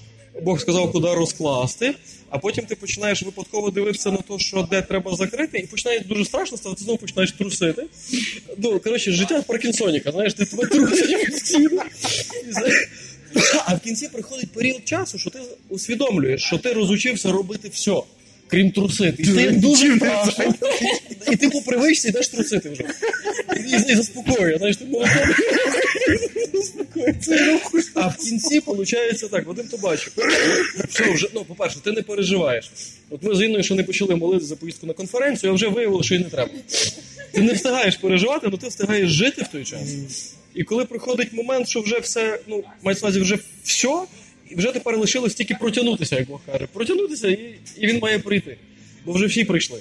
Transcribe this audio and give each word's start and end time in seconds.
Бог 0.42 0.60
сказав, 0.60 0.92
куди 0.92 1.14
розкласти, 1.14 1.94
а 2.30 2.38
потім 2.38 2.64
ти 2.64 2.74
починаєш 2.74 3.22
випадково 3.22 3.70
дивитися 3.70 4.10
на 4.10 4.16
те, 4.16 4.38
що 4.38 4.68
де 4.70 4.82
треба 4.82 5.16
закрити, 5.16 5.58
і 5.58 5.66
починає 5.66 6.00
дуже 6.00 6.24
страшно 6.24 6.56
ставати, 6.56 6.78
ти 6.78 6.84
знову 6.84 6.98
починаєш 6.98 7.32
трусити. 7.32 7.84
Ну, 8.58 8.80
коротше, 8.80 9.12
життя 9.12 9.42
Паркінсоніка, 9.42 10.12
знаєш, 10.12 10.34
ти 10.34 10.44
тебе 10.44 10.66
трусить 10.66 11.30
постійно. 11.30 11.82
А 13.66 13.74
в 13.74 13.80
кінці 13.80 14.08
приходить 14.08 14.52
період 14.52 14.88
часу, 14.88 15.18
що 15.18 15.30
ти 15.30 15.38
усвідомлюєш, 15.68 16.42
що 16.42 16.58
ти 16.58 16.72
розучився 16.72 17.32
робити 17.32 17.68
все, 17.68 18.02
крім 18.48 18.70
трусити. 18.70 19.22
І 19.22 19.26
ти 19.26 19.50
дуже 19.50 19.96
страшно. 19.96 20.54
І 21.32 21.36
ти 21.36 21.48
по 21.48 21.60
привичці 21.60 22.08
йдеш 22.08 22.28
трусити 22.28 22.70
вже. 22.70 22.84
І, 23.88 23.94
заспокоює, 23.94 24.58
знаєш, 24.58 24.76
ти. 24.76 24.84
А 27.94 28.08
в 28.08 28.16
кінці 28.16 28.58
виходить 28.58 29.30
так, 29.30 29.46
Вадим 29.46 29.68
то 29.68 29.76
бачив. 29.76 30.12
Все, 30.88 31.10
вже, 31.10 31.28
ну, 31.34 31.44
по-перше, 31.44 31.80
ти 31.80 31.92
не 31.92 32.02
переживаєш. 32.02 32.70
От 33.10 33.22
ми 33.22 33.34
з 33.34 33.42
Інною 33.42 33.64
ще 33.64 33.74
не 33.74 33.82
почали 33.82 34.16
молитися 34.16 34.48
за 34.48 34.56
поїздку 34.56 34.86
на 34.86 34.92
конференцію, 34.92 35.50
а 35.50 35.54
вже 35.54 35.68
виявилося, 35.68 36.06
що 36.06 36.14
і 36.14 36.18
не 36.18 36.24
треба. 36.24 36.50
Ти 37.32 37.42
не 37.42 37.52
встигаєш 37.52 37.96
переживати, 37.96 38.46
але 38.50 38.56
ти 38.56 38.68
встигаєш 38.68 39.10
жити 39.10 39.42
в 39.42 39.48
той 39.48 39.64
час. 39.64 39.80
І 40.54 40.64
коли 40.64 40.84
приходить 40.84 41.32
момент, 41.32 41.68
що 41.68 41.80
вже 41.80 41.98
все, 41.98 42.38
ну, 42.46 42.64
мається 42.82 43.08
вже 43.08 43.38
все, 43.64 44.02
і 44.50 44.54
вже 44.54 44.72
тепер 44.72 44.98
лишилось 44.98 45.34
тільки 45.34 45.54
протягнутися, 45.54 46.16
як 46.16 46.28
Бог 46.28 46.40
каже. 46.46 46.66
Протягнутися, 46.72 47.28
і, 47.28 47.54
і 47.78 47.86
він 47.86 47.98
має 47.98 48.18
прийти. 48.18 48.56
Бо 49.06 49.12
вже 49.12 49.26
всі 49.26 49.44
прийшли. 49.44 49.80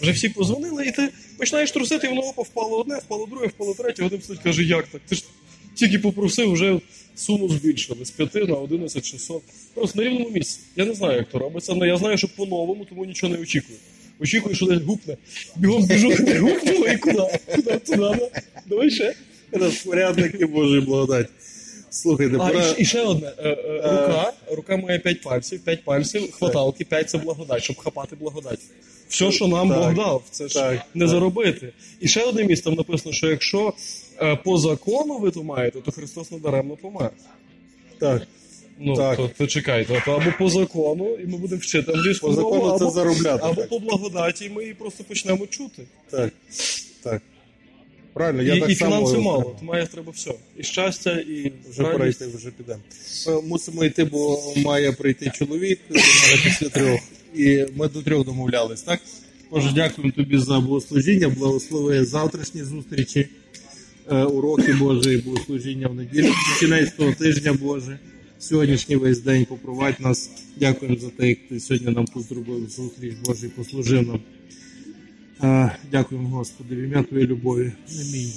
Вже 0.00 0.12
всі 0.12 0.28
позвонили, 0.28 0.86
і 0.86 0.92
ти 0.92 1.08
починаєш 1.38 1.70
трусити, 1.70 2.06
і 2.06 2.10
воно 2.10 2.20
опа, 2.20 2.42
впало 2.42 2.80
одне, 2.80 2.96
впало 2.96 3.26
друге, 3.26 3.46
впало 3.46 3.74
третє, 3.74 4.04
один 4.04 4.22
стоїть 4.22 4.42
каже, 4.42 4.62
як 4.62 4.88
так? 4.88 5.00
Ти 5.08 5.14
ж 5.14 5.24
тільки 5.74 5.98
попросив, 5.98 6.52
вже 6.52 6.80
суму 7.14 7.48
збільшили 7.48 8.04
з 8.04 8.10
5 8.10 8.34
на 8.34 8.54
11 8.54 9.04
600. 9.04 9.42
Просто 9.74 9.98
на 9.98 10.04
рівному 10.04 10.30
місці. 10.30 10.60
Я 10.76 10.84
не 10.84 10.94
знаю, 10.94 11.16
як 11.16 11.28
то 11.28 11.38
робиться, 11.38 11.72
але 11.72 11.88
я 11.88 11.96
знаю, 11.96 12.18
що 12.18 12.28
по-новому, 12.28 12.84
тому 12.84 13.04
нічого 13.04 13.32
не 13.32 13.38
очікую. 13.38 13.78
Очікую, 14.20 14.54
що 14.54 14.66
десь 14.66 14.82
гупне. 14.82 15.16
Бігом 15.56 15.86
біжу, 15.86 16.08
гупнуло 16.40 16.86
і 16.88 16.96
куди? 16.96 17.38
Куди? 17.54 17.78
Туди, 17.78 17.96
да? 17.96 18.30
Давай 18.66 18.90
ще. 18.90 19.14
Розпорядники 19.52 20.46
Божої 20.46 20.80
благодать. 20.80 21.28
Слухайте, 21.90 22.36
А, 22.40 22.48
пора... 22.48 22.74
і, 22.78 22.82
і 22.82 22.84
ще 22.84 23.02
одне. 23.02 23.32
Е, 23.38 23.48
е, 23.48 23.76
рука, 23.82 24.32
рука 24.50 24.76
має 24.76 24.98
5 24.98 25.22
пальців, 25.22 25.60
5 25.64 25.84
пальців, 25.84 26.32
хваталки, 26.32 26.84
5 26.84 27.10
це 27.10 27.18
благодать, 27.18 27.62
щоб 27.62 27.76
хапати 27.78 28.16
благодать. 28.16 28.60
Все, 29.08 29.32
що 29.32 29.48
нам 29.48 29.68
Так. 29.68 29.78
Бог 29.78 29.94
дав, 29.94 30.22
це 30.30 30.48
ж 30.48 30.54
Так, 30.54 30.80
не 30.94 31.04
так. 31.04 31.08
заробити. 31.08 31.72
І 32.00 32.08
ще 32.08 32.22
одне 32.24 32.44
місце 32.44 32.64
там 32.64 32.74
написано, 32.74 33.12
що 33.12 33.26
якщо 33.30 33.72
е, 34.22 34.36
по 34.36 34.58
закону 34.58 35.18
ви 35.18 35.30
то 35.30 35.42
маєте, 35.42 35.80
то 35.80 35.92
Христос 35.92 36.30
надаремно 36.30 36.76
помер. 36.76 37.10
Так. 37.98 38.22
Ну, 38.78 38.96
Так. 38.96 39.16
то, 39.16 39.30
то 39.38 39.46
чекайте, 39.46 40.02
то 40.04 40.12
або 40.12 40.32
по 40.38 40.48
закону, 40.50 41.14
і 41.14 41.26
ми 41.26 41.38
будемо 41.38 41.60
вчити 41.60 41.92
англійську 41.92 42.26
По 42.26 42.32
закону 42.32 42.56
мову, 42.56 42.78
це 42.78 42.84
або, 42.84 42.94
заробляти. 42.94 43.40
або 43.44 43.54
так. 43.60 43.68
по 43.70 43.78
благодаті, 43.78 44.44
і 44.44 44.50
ми 44.50 44.62
її 44.62 44.74
просто 44.74 45.04
почнемо 45.04 45.46
чути. 45.46 45.82
Так. 46.10 46.32
Так. 47.02 47.22
Правильно, 48.12 48.42
я 48.42 48.54
і 48.54 48.60
так 48.60 48.70
і 48.70 48.74
само 48.74 48.96
фінансів 48.96 49.20
мало, 49.22 49.56
то 49.60 49.64
має 49.64 49.86
треба 49.86 50.12
все. 50.12 50.34
І 50.56 50.62
щастя, 50.62 51.12
і 51.12 51.52
Вже 51.70 51.82
радість. 51.82 51.92
пора 51.92 52.06
йти, 52.06 52.26
вже 52.36 52.50
підемо. 52.50 52.80
Мусимо 53.48 53.84
йти, 53.84 54.04
бо 54.04 54.52
має 54.56 54.92
прийти 54.92 55.32
чоловік 55.34 55.80
після 56.44 56.68
трьох. 56.68 57.00
І 57.34 57.64
ми 57.76 57.88
до 57.88 58.02
трьох 58.02 58.26
домовлялись, 58.26 58.82
так? 58.82 59.00
Боже, 59.50 59.72
дякуємо 59.74 60.12
тобі 60.16 60.38
за 60.38 60.60
богослужіння, 60.60 61.28
благослови 61.28 62.04
завтрашні 62.04 62.62
зустрічі, 62.62 63.28
е, 64.10 64.24
уроки 64.24 64.72
Божі, 64.72 65.16
богослужіння 65.16 65.88
в 65.88 65.94
неділю, 65.94 66.32
кінець 66.60 66.92
того 66.92 67.12
тижня 67.12 67.52
Боже. 67.52 67.98
Сьогоднішній 68.38 68.96
весь 68.96 69.20
день 69.20 69.44
попровадь 69.44 70.00
нас. 70.00 70.30
Дякуємо 70.56 70.98
за 70.98 71.08
те, 71.10 71.28
як 71.28 71.38
ти 71.48 71.60
сьогодні 71.60 71.92
нам 71.92 72.04
тут 72.06 72.28
зробив 72.28 72.70
зустріч 72.70 73.14
Божий, 73.24 73.50
послужив 73.50 74.06
нам. 74.08 74.20
Е, 75.42 75.76
Дякуємо, 75.90 76.28
Господи, 76.28 76.76
в 76.76 76.78
ім'я 76.78 77.02
Твоєї 77.02 77.28
любові. 77.28 77.72
Амінь. 78.00 78.32